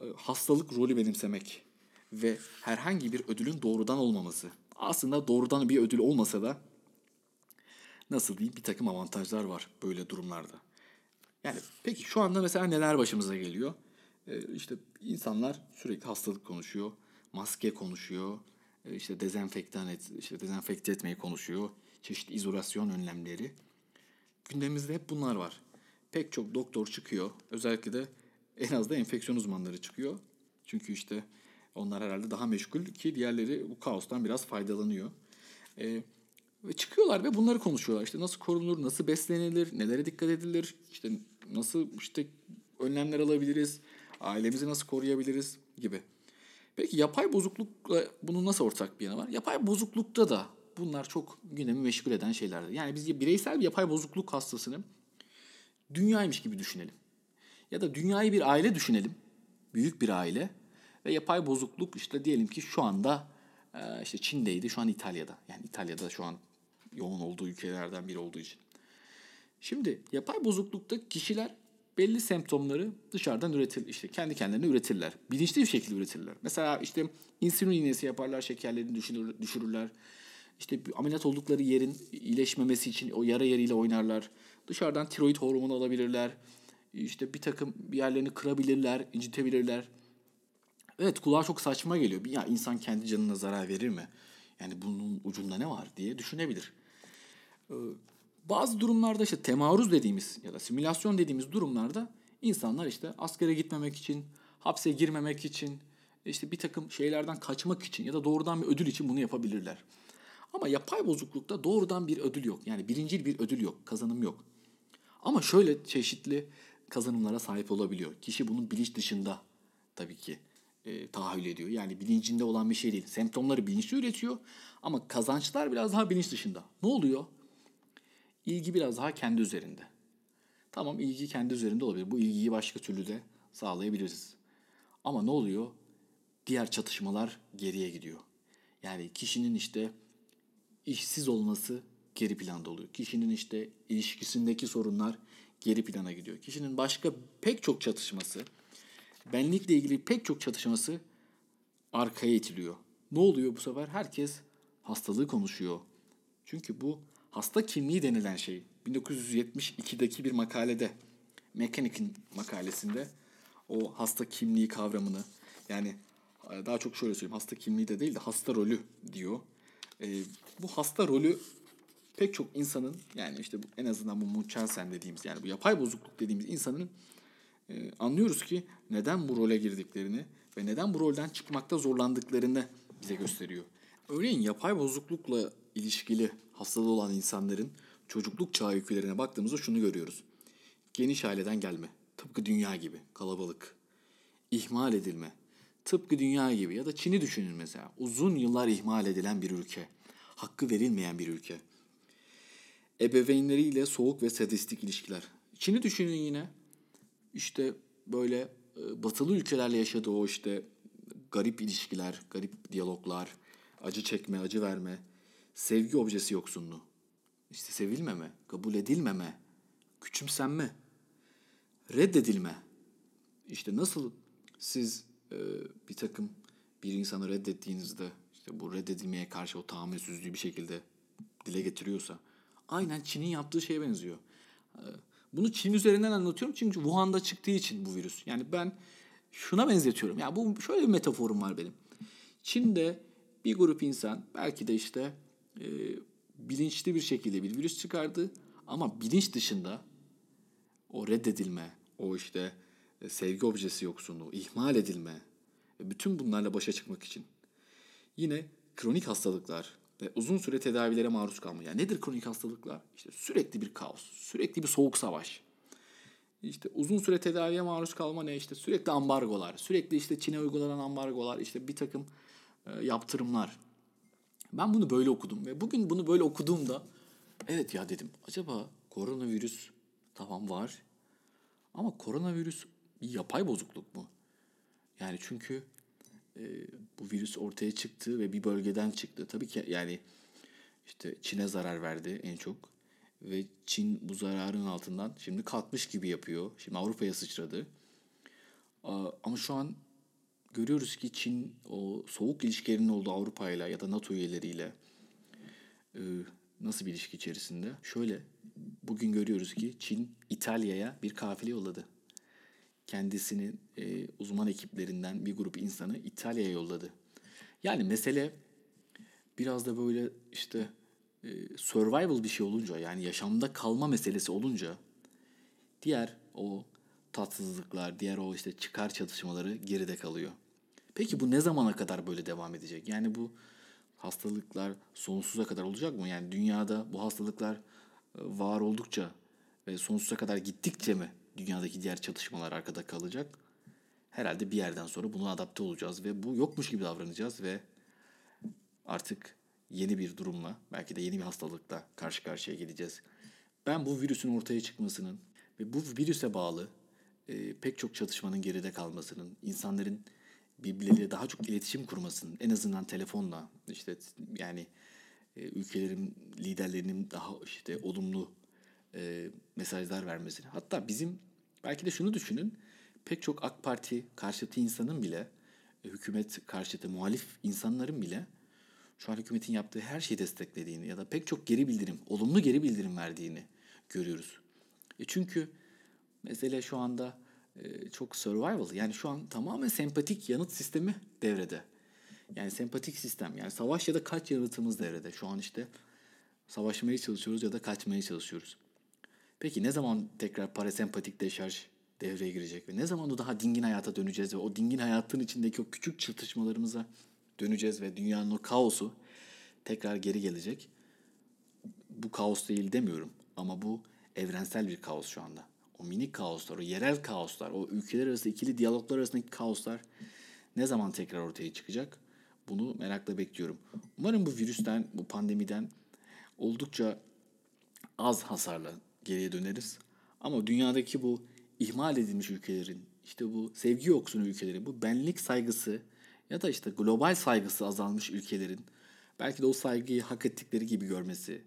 e, 0.00 0.04
hastalık 0.16 0.72
rolü 0.72 0.96
benimsemek 0.96 1.62
ve 2.12 2.38
herhangi 2.62 3.12
bir 3.12 3.20
ödülün 3.28 3.62
doğrudan 3.62 3.98
olmaması. 3.98 4.50
Aslında 4.76 5.28
doğrudan 5.28 5.68
bir 5.68 5.78
ödül 5.78 5.98
olmasa 5.98 6.42
da 6.42 6.60
nasıl 8.10 8.38
diyeyim 8.38 8.56
bir 8.56 8.62
takım 8.62 8.88
avantajlar 8.88 9.44
var 9.44 9.70
böyle 9.82 10.08
durumlarda. 10.08 10.69
Yani 11.44 11.60
peki 11.82 12.02
şu 12.02 12.20
anda 12.20 12.42
mesela 12.42 12.66
neler 12.66 12.98
başımıza 12.98 13.36
geliyor? 13.36 13.74
Ee, 14.26 14.40
işte 14.54 14.74
insanlar 15.00 15.60
sürekli 15.74 16.06
hastalık 16.06 16.44
konuşuyor, 16.44 16.92
maske 17.32 17.74
konuşuyor, 17.74 18.38
e, 18.84 18.96
işte 18.96 19.20
dezenfektan 19.20 19.88
et, 19.88 20.10
işte 20.18 20.40
dezenfekte 20.40 20.92
etmeyi 20.92 21.16
konuşuyor, 21.18 21.70
çeşitli 22.02 22.34
izolasyon 22.34 22.90
önlemleri. 22.90 23.52
Gündemimizde 24.48 24.94
hep 24.94 25.08
bunlar 25.10 25.34
var. 25.34 25.60
Pek 26.12 26.32
çok 26.32 26.54
doktor 26.54 26.86
çıkıyor, 26.86 27.30
özellikle 27.50 27.92
de 27.92 28.08
en 28.56 28.74
az 28.74 28.90
da 28.90 28.94
enfeksiyon 28.94 29.36
uzmanları 29.36 29.80
çıkıyor. 29.80 30.18
Çünkü 30.66 30.92
işte 30.92 31.24
onlar 31.74 32.02
herhalde 32.02 32.30
daha 32.30 32.46
meşgul 32.46 32.84
ki 32.84 33.14
diğerleri 33.14 33.70
bu 33.70 33.80
kaostan 33.80 34.24
biraz 34.24 34.46
faydalanıyor. 34.46 35.10
Ee, 35.78 36.02
ve 36.64 36.72
çıkıyorlar 36.72 37.24
ve 37.24 37.34
bunları 37.34 37.58
konuşuyorlar. 37.58 38.06
İşte 38.06 38.20
nasıl 38.20 38.38
korunur, 38.38 38.82
nasıl 38.82 39.06
beslenilir, 39.06 39.78
nelere 39.78 40.06
dikkat 40.06 40.28
edilir, 40.28 40.74
işte 40.92 41.10
nasıl 41.52 41.88
işte 41.98 42.26
önlemler 42.78 43.20
alabiliriz, 43.20 43.80
ailemizi 44.20 44.68
nasıl 44.68 44.86
koruyabiliriz 44.86 45.58
gibi. 45.76 46.00
Peki 46.76 46.96
yapay 46.96 47.32
bozuklukla 47.32 48.04
bunun 48.22 48.46
nasıl 48.46 48.64
ortak 48.64 49.00
bir 49.00 49.04
yanı 49.04 49.16
var? 49.16 49.28
Yapay 49.28 49.66
bozuklukta 49.66 50.28
da 50.28 50.46
bunlar 50.76 51.08
çok 51.08 51.38
gündemi 51.44 51.80
meşgul 51.80 52.12
eden 52.12 52.32
şeylerdir. 52.32 52.72
Yani 52.72 52.94
biz 52.94 53.20
bireysel 53.20 53.58
bir 53.58 53.64
yapay 53.64 53.88
bozukluk 53.88 54.32
hastasını 54.32 54.78
dünyaymış 55.94 56.42
gibi 56.42 56.58
düşünelim. 56.58 56.94
Ya 57.70 57.80
da 57.80 57.94
dünyayı 57.94 58.32
bir 58.32 58.50
aile 58.50 58.74
düşünelim. 58.74 59.14
Büyük 59.74 60.02
bir 60.02 60.08
aile. 60.08 60.50
Ve 61.06 61.12
yapay 61.12 61.46
bozukluk 61.46 61.96
işte 61.96 62.24
diyelim 62.24 62.46
ki 62.46 62.62
şu 62.62 62.82
anda 62.82 63.28
işte 64.02 64.18
Çin'deydi, 64.18 64.70
şu 64.70 64.80
an 64.80 64.88
İtalya'da. 64.88 65.38
Yani 65.48 65.64
İtalya'da 65.64 66.10
şu 66.10 66.24
an 66.24 66.36
yoğun 66.92 67.20
olduğu 67.20 67.48
ülkelerden 67.48 68.08
biri 68.08 68.18
olduğu 68.18 68.38
için. 68.38 68.58
Şimdi 69.60 70.00
yapay 70.12 70.44
bozuklukta 70.44 71.08
kişiler 71.08 71.54
belli 71.98 72.20
semptomları 72.20 72.90
dışarıdan 73.12 73.52
üretir, 73.52 73.86
işte 73.86 74.08
kendi 74.08 74.34
kendilerine 74.34 74.66
üretirler. 74.66 75.12
Bilinçli 75.30 75.62
bir 75.62 75.66
şekilde 75.66 75.94
üretirler. 75.94 76.34
Mesela 76.42 76.78
işte 76.78 77.06
insülin 77.40 77.72
iğnesi 77.72 78.06
yaparlar, 78.06 78.40
şekerlerini 78.40 78.94
düşürür, 78.94 79.38
düşürürler. 79.40 79.88
İşte 80.58 80.80
ameliyat 80.96 81.26
oldukları 81.26 81.62
yerin 81.62 81.96
iyileşmemesi 82.12 82.90
için 82.90 83.10
o 83.10 83.22
yara 83.22 83.44
yeriyle 83.44 83.74
oynarlar. 83.74 84.30
Dışarıdan 84.66 85.08
tiroid 85.08 85.36
hormonu 85.36 85.74
alabilirler. 85.74 86.30
İşte 86.94 87.34
bir 87.34 87.40
takım 87.40 87.74
yerlerini 87.92 88.30
kırabilirler, 88.30 89.04
incitebilirler. 89.12 89.88
Evet 90.98 91.20
kulağa 91.20 91.44
çok 91.44 91.60
saçma 91.60 91.98
geliyor. 91.98 92.24
Ya 92.26 92.44
insan 92.44 92.78
kendi 92.78 93.06
canına 93.06 93.34
zarar 93.34 93.68
verir 93.68 93.88
mi? 93.88 94.08
Yani 94.60 94.82
bunun 94.82 95.20
ucunda 95.24 95.58
ne 95.58 95.66
var 95.66 95.88
diye 95.96 96.18
düşünebilir. 96.18 96.72
Ee, 97.70 97.74
bazı 98.44 98.80
durumlarda 98.80 99.22
işte 99.22 99.42
temaruz 99.42 99.92
dediğimiz 99.92 100.38
ya 100.44 100.52
da 100.52 100.58
simülasyon 100.58 101.18
dediğimiz 101.18 101.52
durumlarda 101.52 102.12
insanlar 102.42 102.86
işte 102.86 103.14
askere 103.18 103.54
gitmemek 103.54 103.96
için, 103.96 104.24
hapse 104.58 104.92
girmemek 104.92 105.44
için, 105.44 105.78
işte 106.24 106.50
bir 106.50 106.56
takım 106.56 106.90
şeylerden 106.90 107.40
kaçmak 107.40 107.82
için 107.82 108.04
ya 108.04 108.12
da 108.12 108.24
doğrudan 108.24 108.62
bir 108.62 108.66
ödül 108.66 108.86
için 108.86 109.08
bunu 109.08 109.20
yapabilirler. 109.20 109.78
Ama 110.52 110.68
yapay 110.68 111.06
bozuklukta 111.06 111.64
doğrudan 111.64 112.08
bir 112.08 112.18
ödül 112.18 112.44
yok. 112.44 112.60
Yani 112.66 112.88
birincil 112.88 113.24
bir 113.24 113.38
ödül 113.38 113.60
yok, 113.60 113.86
kazanım 113.86 114.22
yok. 114.22 114.44
Ama 115.22 115.42
şöyle 115.42 115.84
çeşitli 115.84 116.46
kazanımlara 116.88 117.38
sahip 117.38 117.70
olabiliyor. 117.70 118.12
Kişi 118.22 118.48
bunun 118.48 118.70
bilinç 118.70 118.94
dışında 118.94 119.42
tabii 119.96 120.16
ki 120.16 120.38
e, 120.84 121.08
tahayyül 121.08 121.46
ediyor. 121.46 121.68
Yani 121.68 122.00
bilincinde 122.00 122.44
olan 122.44 122.70
bir 122.70 122.74
şey 122.74 122.92
değil. 122.92 123.06
Semptomları 123.06 123.66
bilinçli 123.66 123.96
üretiyor 123.96 124.38
ama 124.82 125.08
kazançlar 125.08 125.72
biraz 125.72 125.92
daha 125.92 126.10
bilinç 126.10 126.32
dışında. 126.32 126.64
Ne 126.82 126.88
oluyor? 126.88 127.24
İlgi 128.46 128.74
biraz 128.74 128.96
daha 128.96 129.14
kendi 129.14 129.42
üzerinde. 129.42 129.82
Tamam 130.72 131.00
ilgi 131.00 131.28
kendi 131.28 131.54
üzerinde 131.54 131.84
olabilir. 131.84 132.10
Bu 132.10 132.18
ilgiyi 132.18 132.50
başka 132.52 132.80
türlü 132.80 133.06
de 133.06 133.20
sağlayabiliriz. 133.52 134.34
Ama 135.04 135.22
ne 135.22 135.30
oluyor? 135.30 135.66
Diğer 136.46 136.70
çatışmalar 136.70 137.40
geriye 137.56 137.90
gidiyor. 137.90 138.18
Yani 138.82 139.10
kişinin 139.14 139.54
işte 139.54 139.92
işsiz 140.86 141.28
olması 141.28 141.82
geri 142.14 142.36
planda 142.36 142.70
oluyor. 142.70 142.88
Kişinin 142.92 143.30
işte 143.30 143.68
ilişkisindeki 143.88 144.66
sorunlar 144.66 145.18
geri 145.60 145.84
plana 145.84 146.12
gidiyor. 146.12 146.38
Kişinin 146.38 146.76
başka 146.76 147.12
pek 147.40 147.62
çok 147.62 147.80
çatışması, 147.80 148.44
benlikle 149.32 149.74
ilgili 149.74 150.04
pek 150.04 150.24
çok 150.24 150.40
çatışması 150.40 151.00
arkaya 151.92 152.34
itiliyor. 152.34 152.76
Ne 153.12 153.18
oluyor 153.18 153.56
bu 153.56 153.60
sefer? 153.60 153.88
Herkes 153.88 154.40
hastalığı 154.82 155.26
konuşuyor. 155.26 155.80
Çünkü 156.44 156.80
bu 156.80 156.98
hasta 157.30 157.66
kimliği 157.66 158.02
denilen 158.02 158.36
şey 158.36 158.62
1972'deki 158.86 160.24
bir 160.24 160.32
makalede 160.32 160.90
Mechanic'in 161.54 162.14
makalesinde 162.36 163.08
o 163.68 163.92
hasta 163.96 164.24
kimliği 164.24 164.68
kavramını 164.68 165.24
yani 165.68 165.94
daha 166.66 166.78
çok 166.78 166.96
şöyle 166.96 167.14
söyleyeyim 167.14 167.32
hasta 167.32 167.56
kimliği 167.56 167.88
de 167.88 168.00
değil 168.00 168.14
de 168.14 168.18
hasta 168.18 168.54
rolü 168.54 168.80
diyor. 169.12 169.40
E, 170.02 170.22
bu 170.62 170.68
hasta 170.68 171.08
rolü 171.08 171.38
pek 172.16 172.34
çok 172.34 172.46
insanın 172.56 172.96
yani 173.14 173.38
işte 173.40 173.62
bu, 173.62 173.66
en 173.78 173.86
azından 173.86 174.20
bu 174.20 174.26
Munchausen 174.26 174.92
dediğimiz 174.92 175.24
yani 175.24 175.42
bu 175.42 175.46
yapay 175.46 175.80
bozukluk 175.80 176.20
dediğimiz 176.20 176.48
insanın 176.48 176.90
e, 177.70 177.90
anlıyoruz 177.98 178.44
ki 178.44 178.62
neden 178.90 179.28
bu 179.28 179.36
role 179.36 179.56
girdiklerini 179.56 180.24
ve 180.56 180.66
neden 180.66 180.94
bu 180.94 181.00
rolden 181.00 181.28
çıkmakta 181.28 181.78
zorlandıklarını 181.78 182.68
bize 183.02 183.14
gösteriyor. 183.14 183.64
Örneğin 184.08 184.40
yapay 184.40 184.78
bozuklukla 184.78 185.52
ilişkili 185.74 186.30
hastalığı 186.60 186.90
olan 186.90 187.14
insanların 187.14 187.70
çocukluk 188.08 188.54
çağı 188.54 188.70
öykülerine 188.70 189.18
baktığımızda 189.18 189.56
şunu 189.56 189.80
görüyoruz. 189.80 190.24
Geniş 190.92 191.24
aileden 191.24 191.60
gelme, 191.60 191.88
tıpkı 192.16 192.46
dünya 192.46 192.76
gibi, 192.76 193.00
kalabalık, 193.14 193.74
ihmal 194.50 194.94
edilme, 194.94 195.32
tıpkı 195.84 196.18
dünya 196.18 196.54
gibi 196.54 196.74
ya 196.74 196.86
da 196.86 196.94
Çin'i 196.94 197.20
düşünün 197.20 197.54
mesela. 197.54 197.92
Uzun 197.98 198.36
yıllar 198.36 198.68
ihmal 198.68 199.06
edilen 199.06 199.42
bir 199.42 199.50
ülke, 199.50 199.88
hakkı 200.36 200.70
verilmeyen 200.70 201.18
bir 201.18 201.28
ülke. 201.28 201.60
Ebeveynleriyle 203.00 203.86
soğuk 203.86 204.22
ve 204.22 204.30
sadistik 204.30 204.84
ilişkiler. 204.84 205.22
Çin'i 205.58 205.82
düşünün 205.82 206.16
yine. 206.16 206.48
İşte 207.34 207.74
böyle 208.06 208.48
e, 208.76 209.02
batılı 209.02 209.36
ülkelerle 209.36 209.76
yaşadığı 209.76 210.10
o 210.10 210.26
işte 210.26 210.62
garip 211.30 211.60
ilişkiler, 211.60 212.20
garip 212.30 212.72
diyaloglar, 212.72 213.28
acı 213.82 214.02
çekme, 214.04 214.38
acı 214.38 214.62
verme, 214.62 214.98
sevgi 215.54 215.96
objesi 215.96 216.34
yoksunluğu. 216.34 216.80
İşte 217.50 217.72
sevilmeme, 217.72 218.32
kabul 218.48 218.74
edilmeme, 218.74 219.40
küçümsenme, 220.00 220.74
reddedilme. 221.94 222.62
İşte 223.48 223.76
nasıl 223.76 224.10
siz 224.58 225.04
e, 225.32 225.36
bir 225.88 225.94
takım 225.94 226.30
bir 226.82 226.92
insanı 226.92 227.28
reddettiğinizde 227.28 228.12
işte 228.34 228.60
bu 228.60 228.74
reddedilmeye 228.74 229.28
karşı 229.28 229.58
o 229.58 229.66
tahammülsüzlüğü 229.66 230.32
bir 230.32 230.38
şekilde 230.38 230.80
dile 231.46 231.60
getiriyorsa 231.60 232.18
aynen 232.68 233.00
Çin'in 233.00 233.26
yaptığı 233.26 233.62
şeye 233.62 233.80
benziyor. 233.80 234.16
E, 234.74 234.84
bunu 235.32 235.52
Çin 235.52 235.72
üzerinden 235.72 236.12
anlatıyorum 236.12 236.54
çünkü 236.58 236.74
Wuhan'da 236.74 237.20
çıktığı 237.20 237.50
için 237.50 237.86
bu 237.86 237.94
virüs. 237.94 238.26
Yani 238.26 238.52
ben 238.52 238.72
şuna 239.32 239.68
benzetiyorum. 239.68 240.18
Ya 240.18 240.26
yani 240.26 240.36
bu 240.36 240.62
şöyle 240.62 240.82
bir 240.82 240.88
metaforum 240.88 241.42
var 241.42 241.56
benim. 241.56 241.72
Çin'de 242.42 243.00
bir 243.44 243.54
grup 243.54 243.82
insan 243.82 244.24
belki 244.34 244.66
de 244.66 244.74
işte 244.74 245.12
e, 245.60 245.66
bilinçli 246.38 246.94
bir 246.94 247.00
şekilde 247.00 247.42
bir 247.42 247.56
virüs 247.56 247.78
çıkardı 247.78 248.30
ama 248.66 249.00
bilinç 249.00 249.32
dışında 249.34 249.82
o 250.92 251.06
reddedilme, 251.06 251.70
o 251.98 252.16
işte 252.16 252.52
e, 253.02 253.08
sevgi 253.08 253.46
objesi 253.46 253.84
yoksunluğu, 253.84 254.32
ihmal 254.32 254.76
edilme, 254.76 255.20
e, 255.80 255.90
bütün 255.90 256.18
bunlarla 256.18 256.54
başa 256.54 256.72
çıkmak 256.72 257.02
için 257.02 257.24
yine 258.16 258.44
kronik 258.76 259.08
hastalıklar 259.08 259.78
ve 260.02 260.12
uzun 260.14 260.38
süre 260.38 260.60
tedavilere 260.60 261.08
maruz 261.08 261.40
kalma. 261.40 261.62
Yani 261.62 261.82
nedir 261.82 262.00
kronik 262.00 262.26
hastalıklar? 262.26 262.80
İşte 262.96 263.10
sürekli 263.12 263.62
bir 263.62 263.74
kaos, 263.74 264.02
sürekli 264.12 264.62
bir 264.62 264.68
soğuk 264.68 264.98
savaş. 264.98 265.40
İşte 266.42 266.68
uzun 266.74 266.98
süre 266.98 267.20
tedaviye 267.20 267.62
maruz 267.62 267.94
kalma 267.94 268.22
ne? 268.22 268.36
İşte 268.36 268.54
sürekli 268.54 268.92
ambargolar, 268.92 269.56
sürekli 269.56 269.96
işte 269.96 270.20
Çin'e 270.20 270.40
uygulanan 270.40 270.78
ambargolar, 270.78 271.38
işte 271.38 271.68
bir 271.68 271.76
takım 271.76 272.06
e, 272.66 272.84
yaptırımlar. 272.84 273.56
Ben 274.52 274.74
bunu 274.74 274.90
böyle 274.90 275.10
okudum 275.10 275.46
ve 275.46 275.60
bugün 275.60 275.90
bunu 275.90 276.06
böyle 276.06 276.22
okuduğumda 276.22 276.82
evet 277.48 277.74
ya 277.74 277.88
dedim 277.88 278.10
acaba 278.28 278.70
koronavirüs 278.90 279.70
tamam 280.14 280.50
var 280.50 280.82
ama 281.74 281.96
koronavirüs 281.98 282.64
yapay 283.00 283.46
bozukluk 283.46 283.94
mu? 283.94 284.06
Yani 285.00 285.18
çünkü 285.20 285.62
e, 286.36 286.42
bu 286.98 287.10
virüs 287.12 287.38
ortaya 287.38 287.72
çıktı 287.72 288.18
ve 288.20 288.32
bir 288.32 288.44
bölgeden 288.44 288.90
çıktı. 288.90 289.26
Tabii 289.26 289.46
ki 289.46 289.64
yani 289.68 290.00
işte 290.86 291.14
Çin'e 291.22 291.48
zarar 291.48 291.82
verdi 291.82 292.20
en 292.22 292.36
çok 292.36 292.56
ve 293.22 293.44
Çin 293.66 294.08
bu 294.08 294.14
zararın 294.14 294.66
altından 294.66 295.14
şimdi 295.18 295.42
kalkmış 295.42 295.86
gibi 295.86 296.08
yapıyor. 296.08 296.50
Şimdi 296.58 296.78
Avrupa'ya 296.78 297.14
sıçradı. 297.14 297.66
Ama 299.24 299.36
şu 299.36 299.54
an 299.54 299.74
görüyoruz 300.54 300.96
ki 300.96 301.12
Çin 301.12 301.54
o 301.68 302.04
soğuk 302.08 302.44
ilişkilerinin 302.44 302.88
olduğu 302.88 303.12
Avrupa 303.12 303.50
ile 303.50 303.64
ya 303.64 303.80
da 303.80 303.90
NATO 303.90 304.14
üyeleriyle 304.14 304.72
e, 305.94 306.00
nasıl 306.60 306.86
bir 306.86 306.90
ilişki 306.90 307.16
içerisinde? 307.16 307.72
Şöyle 307.82 308.22
bugün 308.82 309.12
görüyoruz 309.12 309.54
ki 309.54 309.74
Çin 309.78 310.14
İtalya'ya 310.30 310.98
bir 311.02 311.14
kafile 311.14 311.50
yolladı. 311.50 311.84
Kendisinin 312.86 313.60
e, 313.76 314.06
uzman 314.18 314.48
ekiplerinden 314.48 315.26
bir 315.26 315.36
grup 315.36 315.56
insanı 315.56 315.98
İtalya'ya 315.98 316.50
yolladı. 316.50 316.92
Yani 317.62 317.84
mesele 317.84 318.32
biraz 319.38 319.66
da 319.66 319.76
böyle 319.76 320.10
işte 320.32 320.68
e, 321.24 321.28
survival 321.56 322.22
bir 322.22 322.28
şey 322.28 322.46
olunca 322.46 322.78
yani 322.78 323.02
yaşamda 323.02 323.52
kalma 323.52 323.86
meselesi 323.86 324.32
olunca 324.32 324.76
diğer 325.82 326.16
o 326.34 326.64
tatsızlıklar, 327.12 327.98
diğer 328.00 328.18
o 328.18 328.34
işte 328.34 328.52
çıkar 328.52 328.88
çatışmaları 328.88 329.54
geride 329.54 329.96
kalıyor. 329.96 330.30
Peki 330.94 331.20
bu 331.20 331.30
ne 331.30 331.40
zamana 331.40 331.76
kadar 331.76 332.06
böyle 332.06 332.26
devam 332.26 332.54
edecek? 332.54 332.88
Yani 332.88 333.14
bu 333.14 333.32
hastalıklar 333.98 334.72
sonsuza 334.94 335.44
kadar 335.44 335.62
olacak 335.62 335.98
mı? 335.98 336.08
Yani 336.08 336.32
dünyada 336.32 336.86
bu 336.92 337.02
hastalıklar 337.02 337.54
e, 337.54 337.60
var 338.14 338.60
oldukça 338.60 339.10
ve 339.66 339.78
sonsuza 339.78 340.16
kadar 340.16 340.36
gittikçe 340.36 340.94
mi 340.94 341.12
dünyadaki 341.36 341.82
diğer 341.82 342.00
çatışmalar 342.00 342.52
arkada 342.52 342.86
kalacak? 342.86 343.38
Herhalde 344.10 344.50
bir 344.50 344.56
yerden 344.56 344.86
sonra 344.86 345.12
buna 345.12 345.30
adapte 345.30 345.62
olacağız 345.62 346.04
ve 346.04 346.22
bu 346.22 346.36
yokmuş 346.36 346.70
gibi 346.70 346.84
davranacağız 346.84 347.42
ve 347.42 347.60
artık 348.86 349.36
yeni 349.70 349.98
bir 349.98 350.16
durumla 350.16 350.56
belki 350.72 350.96
de 350.96 351.00
yeni 351.00 351.18
bir 351.18 351.22
hastalıkla 351.22 351.86
karşı 351.96 352.22
karşıya 352.22 352.56
geleceğiz. 352.56 353.02
Ben 353.66 353.86
bu 353.86 354.00
virüsün 354.00 354.36
ortaya 354.36 354.60
çıkmasının 354.60 355.20
ve 355.60 355.72
bu 355.72 355.82
virüse 355.98 356.34
bağlı 356.34 356.68
e, 357.30 357.52
pek 357.52 357.78
çok 357.78 357.94
çatışmanın 357.94 358.42
geride 358.42 358.72
kalmasının, 358.72 359.36
insanların 359.42 360.04
birbirleriyle 360.58 361.10
daha 361.10 361.26
çok 361.26 361.48
iletişim 361.48 361.86
kurmasının 361.86 362.36
en 362.40 362.50
azından 362.50 362.84
telefonla 362.84 363.50
işte 363.68 363.96
yani 364.38 364.66
e, 365.36 365.42
ülkelerin 365.42 366.14
liderlerinin 366.38 367.10
daha 367.10 367.32
işte 367.44 367.78
olumlu 367.78 368.32
e, 368.94 369.30
mesajlar 369.56 370.06
vermesini. 370.06 370.46
Hatta 370.46 370.88
bizim 370.88 371.18
belki 371.64 371.86
de 371.86 371.90
şunu 371.90 372.14
düşünün 372.14 372.58
pek 373.04 373.22
çok 373.22 373.44
AK 373.44 373.62
Parti 373.62 374.06
karşıtı 374.16 374.60
insanın 374.60 375.02
bile 375.02 375.28
e, 375.84 375.88
hükümet 375.88 376.46
karşıtı 376.46 376.88
muhalif 376.88 377.26
insanların 377.42 378.02
bile 378.02 378.26
şu 378.98 379.12
an 379.12 379.16
hükümetin 379.16 379.52
yaptığı 379.52 379.80
her 379.80 380.00
şeyi 380.00 380.18
desteklediğini 380.18 380.86
ya 380.86 380.96
da 380.96 381.04
pek 381.04 381.26
çok 381.26 381.46
geri 381.46 381.68
bildirim, 381.68 381.98
olumlu 382.06 382.40
geri 382.40 382.62
bildirim 382.62 382.96
verdiğini 382.96 383.44
görüyoruz. 383.88 384.38
E 384.98 385.04
çünkü 385.04 385.50
mesele 386.22 386.62
şu 386.62 386.76
anda 386.76 387.18
çok 387.92 388.16
survival. 388.16 388.72
Yani 388.72 388.94
şu 388.94 389.08
an 389.08 389.26
tamamen 389.26 389.68
sempatik 389.68 390.28
yanıt 390.28 390.52
sistemi 390.52 390.94
devrede. 391.22 391.64
Yani 392.36 392.50
sempatik 392.50 392.96
sistem. 392.96 393.36
Yani 393.36 393.50
savaş 393.50 393.88
ya 393.88 393.94
da 393.94 394.04
kaç 394.04 394.30
yanıtımız 394.30 394.78
devrede. 394.78 395.12
Şu 395.12 395.26
an 395.26 395.38
işte 395.38 395.66
savaşmaya 396.46 396.98
çalışıyoruz 396.98 397.42
ya 397.42 397.52
da 397.52 397.58
kaçmaya 397.58 398.02
çalışıyoruz. 398.02 398.56
Peki 399.40 399.62
ne 399.62 399.72
zaman 399.72 400.08
tekrar 400.18 400.54
parasempatik 400.54 401.20
deşarj 401.20 401.66
devreye 402.00 402.32
girecek 402.32 402.68
ve 402.68 402.76
ne 402.76 402.86
zaman 402.86 403.10
o 403.10 403.18
daha 403.18 403.40
dingin 403.40 403.62
hayata 403.62 403.96
döneceğiz 403.96 404.34
ve 404.34 404.38
o 404.38 404.56
dingin 404.56 404.78
hayatın 404.78 405.20
içindeki 405.20 405.62
o 405.62 405.70
küçük 405.70 405.98
çatışmalarımıza 405.98 406.86
döneceğiz 407.40 407.80
ve 407.80 407.96
dünyanın 407.96 408.30
o 408.30 408.38
kaosu 408.42 408.92
tekrar 409.64 409.96
geri 409.96 410.20
gelecek. 410.20 410.68
Bu 411.90 412.10
kaos 412.10 412.48
değil 412.48 412.72
demiyorum 412.72 413.10
ama 413.36 413.62
bu 413.62 413.80
evrensel 414.16 414.68
bir 414.68 414.76
kaos 414.76 415.06
şu 415.06 415.22
anda 415.22 415.49
o 415.80 415.84
minik 415.84 416.12
kaoslar, 416.12 416.58
o 416.58 416.60
yerel 416.60 417.02
kaoslar, 417.02 417.50
o 417.50 417.68
ülkeler 417.70 418.06
arası 418.06 418.28
ikili 418.28 418.58
diyaloglar 418.58 418.98
arasındaki 418.98 419.30
kaoslar 419.30 419.80
ne 420.56 420.66
zaman 420.66 420.92
tekrar 420.92 421.20
ortaya 421.20 421.52
çıkacak? 421.52 421.98
Bunu 422.48 422.74
merakla 422.78 423.18
bekliyorum. 423.18 423.58
Umarım 423.98 424.26
bu 424.26 424.30
virüsten, 424.30 424.84
bu 424.94 425.04
pandemiden 425.04 425.68
oldukça 426.38 426.98
az 427.98 428.22
hasarla 428.22 428.72
geriye 429.04 429.32
döneriz. 429.32 429.78
Ama 430.20 430.46
dünyadaki 430.46 431.02
bu 431.02 431.22
ihmal 431.58 431.96
edilmiş 431.96 432.30
ülkelerin, 432.30 432.82
işte 433.04 433.34
bu 433.34 433.50
sevgi 433.54 433.88
yoksun 433.88 434.24
ülkelerin, 434.24 434.66
bu 434.66 434.82
benlik 434.82 435.20
saygısı 435.20 435.82
ya 436.30 436.42
da 436.42 436.50
işte 436.50 436.70
global 436.70 437.14
saygısı 437.14 437.66
azalmış 437.66 438.10
ülkelerin 438.10 438.60
belki 439.20 439.42
de 439.42 439.46
o 439.46 439.52
saygıyı 439.52 440.02
hak 440.02 440.26
ettikleri 440.26 440.66
gibi 440.66 440.86
görmesi 440.86 441.42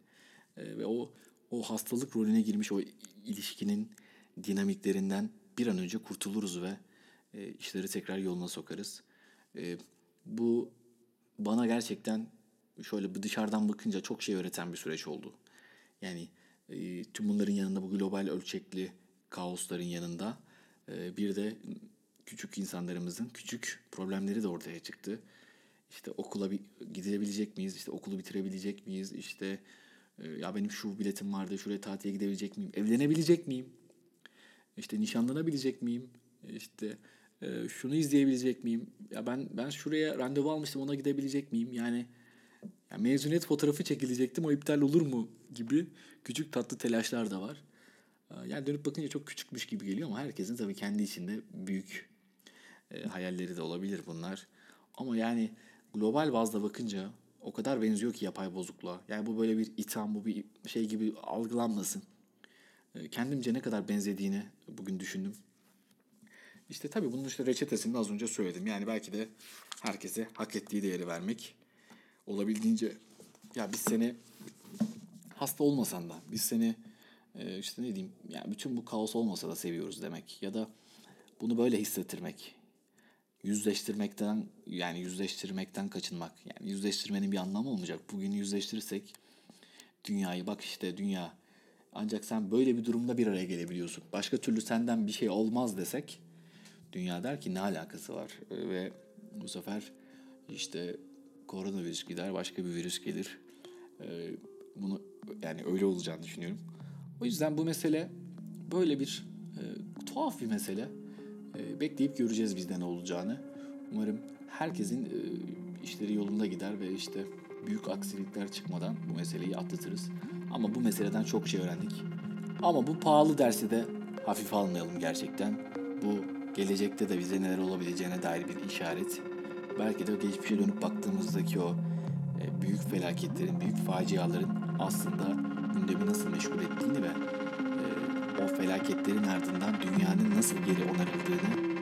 e, 0.58 0.78
ve 0.78 0.86
o 0.86 1.12
o 1.52 1.62
hastalık 1.62 2.16
rolüne 2.16 2.42
girmiş 2.42 2.72
o 2.72 2.82
ilişkinin 3.26 3.90
dinamiklerinden 4.44 5.30
bir 5.58 5.68
an 5.68 5.78
önce 5.78 5.98
kurtuluruz 5.98 6.62
ve 6.62 6.78
e, 7.34 7.54
işleri 7.54 7.88
tekrar 7.88 8.18
yoluna 8.18 8.48
sokarız. 8.48 9.04
E, 9.58 9.78
bu 10.26 10.72
bana 11.40 11.68
gerçekten 11.68 12.28
şöyle 12.82 13.16
bir 13.16 13.24
dışarıdan 13.24 13.70
bakınca 13.70 14.02
çok 14.02 14.24
şey 14.24 14.36
öğreten 14.36 14.72
bir 14.72 14.78
süreç 14.78 15.08
oldu. 15.08 15.34
Yani 16.02 16.28
e, 16.70 17.04
tüm 17.04 17.30
bunların 17.30 17.54
yanında 17.54 17.82
bu 17.82 17.90
global 17.90 18.28
ölçekli 18.28 18.92
kaosların 19.30 19.84
yanında 19.84 20.38
e, 20.90 21.18
bir 21.18 21.36
de 21.36 21.58
küçük 22.26 22.58
insanlarımızın 22.58 23.30
küçük 23.34 23.84
problemleri 23.92 24.44
de 24.44 24.48
ortaya 24.48 24.80
çıktı. 24.80 25.20
İşte 25.92 26.12
okula 26.12 26.52
bir, 26.52 26.60
gidebilecek 26.94 27.58
miyiz? 27.58 27.76
İşte 27.76 27.92
okulu 27.92 28.18
bitirebilecek 28.18 28.88
miyiz? 28.88 29.14
İşte 29.14 29.60
e, 30.20 30.28
ya 30.28 30.56
benim 30.56 30.72
şu 30.72 31.00
biletim 31.00 31.34
vardı, 31.34 31.58
şuraya 31.58 31.82
tatile 31.82 32.12
gidebilecek 32.12 32.58
miyim? 32.58 32.72
Evlenebilecek 32.74 33.48
miyim? 33.48 33.66
İşte 34.78 35.00
nişanlanabilecek 35.00 35.82
miyim? 35.82 36.10
İşte 36.50 36.98
e, 37.42 37.68
şunu 37.70 37.96
izleyebilecek 37.96 38.64
miyim? 38.64 38.90
Ya 39.12 39.28
ben 39.28 39.50
ben 39.54 39.70
şuraya 39.70 40.18
randevu 40.18 40.52
almıştım 40.52 40.82
ona 40.82 40.96
gidebilecek 40.96 41.52
miyim? 41.52 41.74
Yani 41.74 42.06
ya 42.92 42.98
mezuniyet 42.98 43.46
fotoğrafı 43.46 43.84
çekilecektim 43.84 44.46
o 44.46 44.52
iptal 44.52 44.82
olur 44.82 45.02
mu 45.02 45.30
gibi 45.54 45.88
küçük 46.24 46.54
tatlı 46.54 46.78
telaşlar 46.78 47.32
da 47.32 47.42
var. 47.42 47.64
Yani 48.48 48.66
dönüp 48.66 48.86
bakınca 48.86 49.08
çok 49.08 49.28
küçükmüş 49.28 49.66
gibi 49.66 49.86
geliyor 49.86 50.08
ama 50.08 50.20
herkesin 50.20 50.56
tabii 50.56 50.76
kendi 50.76 51.04
içinde 51.04 51.40
büyük 51.54 52.10
e, 52.92 53.04
hayalleri 53.04 53.58
de 53.58 53.62
olabilir 53.62 54.02
bunlar. 54.06 54.48
Ama 54.96 55.18
yani 55.18 55.52
global 55.94 56.34
bazda 56.34 56.64
bakınca 56.64 57.10
o 57.42 57.54
kadar 57.54 57.82
benziyor 57.82 58.14
ki 58.14 58.26
yapay 58.26 58.56
bozukluğa. 58.56 59.02
Yani 59.08 59.26
bu 59.26 59.40
böyle 59.40 59.58
bir 59.58 59.72
itham, 59.78 60.16
bu 60.16 60.26
bir 60.26 60.46
şey 60.68 60.86
gibi 60.86 61.14
algılanmasın. 61.24 62.04
E, 62.96 63.10
kendimce 63.10 63.54
ne 63.54 63.62
kadar 63.62 63.88
benzediğini 63.88 64.44
bugün 64.68 65.00
düşündüm. 65.00 65.36
İşte 66.70 66.88
tabii 66.88 67.12
bunun 67.12 67.26
işte 67.26 67.46
reçetesini 67.46 67.98
az 67.98 68.12
önce 68.12 68.28
söyledim. 68.28 68.68
Yani 68.68 68.88
belki 68.88 69.14
de 69.14 69.28
herkese 69.82 70.28
hak 70.34 70.56
ettiği 70.56 70.84
değeri 70.84 71.08
vermek. 71.08 71.56
Olabildiğince 72.28 72.98
ya 73.56 73.72
biz 73.74 73.80
seni 73.80 74.16
hasta 75.36 75.64
olmasan 75.64 76.10
da 76.10 76.16
biz 76.32 76.42
seni 76.42 76.76
e, 77.36 77.60
işte 77.60 77.82
ne 77.82 77.96
diyeyim 77.96 78.12
yani 78.30 78.52
bütün 78.52 78.78
bu 78.78 78.86
kaos 78.86 79.16
olmasa 79.16 79.50
da 79.50 79.56
seviyoruz 79.56 80.02
demek. 80.02 80.44
Ya 80.44 80.54
da 80.54 80.70
bunu 81.42 81.58
böyle 81.58 81.80
hissettirmek. 81.80 82.56
Yüzleştirmekten 83.44 84.46
yani 84.68 85.00
yüzleştirmekten 85.00 85.90
kaçınmak. 85.90 86.32
Yani 86.46 86.70
yüzleştirmenin 86.70 87.32
bir 87.32 87.38
anlamı 87.38 87.70
olmayacak. 87.70 88.00
Bugün 88.12 88.32
yüzleştirirsek 88.32 89.14
dünyayı 90.06 90.48
bak 90.48 90.62
işte 90.62 90.98
dünya 90.98 91.34
ancak 91.96 92.26
sen 92.26 92.52
böyle 92.52 92.78
bir 92.78 92.86
durumda 92.86 93.18
bir 93.18 93.28
araya 93.28 93.46
gelebiliyorsun. 93.46 94.04
Başka 94.14 94.38
türlü 94.38 94.62
senden 94.62 95.08
bir 95.08 95.12
şey 95.12 95.30
olmaz 95.30 95.78
desek 95.78 96.20
dünya 96.94 97.24
der 97.24 97.42
ki 97.42 97.54
ne 97.54 97.60
alakası 97.60 98.14
var 98.16 98.40
ve 98.52 98.92
bu 99.42 99.48
sefer 99.48 99.92
işte 100.50 100.96
koronavirüs 101.48 102.08
gider 102.08 102.34
başka 102.34 102.66
bir 102.66 102.70
virüs 102.70 103.04
gelir. 103.04 103.38
E, 104.02 104.32
bunu 104.76 105.02
yani 105.44 105.62
öyle 105.64 105.86
olacağını 105.86 106.24
düşünüyorum. 106.24 106.58
O 107.22 107.26
yüzden 107.26 107.58
bu 107.58 107.66
mesele 107.66 108.10
böyle 108.72 109.00
bir 109.00 109.26
e, 109.58 109.64
tuhaf 110.06 110.42
bir 110.42 110.46
mesele. 110.48 110.88
E, 111.58 111.80
bekleyip 111.80 112.18
göreceğiz 112.18 112.56
bizde 112.56 112.80
ne 112.80 112.84
olacağını. 112.84 113.42
Umarım 113.92 114.20
herkesin 114.50 115.06
e, 115.06 115.10
işleri 115.84 116.14
yolunda 116.14 116.46
gider 116.46 116.80
ve 116.80 116.94
işte 116.94 117.26
büyük 117.68 117.90
aksilikler 117.90 118.52
çıkmadan 118.52 118.96
bu 119.10 119.18
meseleyi 119.18 119.58
atlatırız. 119.58 120.10
Ama 120.54 120.76
bu 120.76 120.80
meseleden 120.80 121.24
çok 121.24 121.48
şey 121.48 121.62
öğrendik. 121.62 122.04
Ama 122.64 122.88
bu 122.88 123.00
pahalı 123.00 123.38
dersi 123.38 123.70
de 123.70 123.86
hafife 124.26 124.56
almayalım 124.56 125.00
gerçekten. 125.00 125.60
Bu 126.04 126.16
gelecekte 126.56 127.10
de 127.10 127.20
bize 127.20 127.42
neler 127.42 127.58
olabileceğine 127.58 128.24
dair 128.24 128.46
bir 128.48 128.70
işaret. 128.70 129.22
Belki 129.80 130.08
de 130.08 130.12
geçmişe 130.16 130.60
dönüp 130.60 130.82
baktığımızdaki 130.82 131.60
o 131.60 131.76
e, 132.42 132.62
büyük 132.62 132.90
felaketlerin, 132.90 133.62
büyük 133.62 133.78
faciaların 133.78 134.50
aslında 134.80 135.24
gündemi 135.74 136.06
nasıl 136.06 136.30
meşgul 136.30 136.60
ettiğini 136.60 137.04
ve 137.04 137.08
e, 137.08 138.44
o 138.44 138.48
felaketlerin 138.48 139.24
ardından 139.24 139.76
dünyanın 139.82 140.38
nasıl 140.38 140.58
geri 140.58 140.84
onarıldığını 140.84 141.73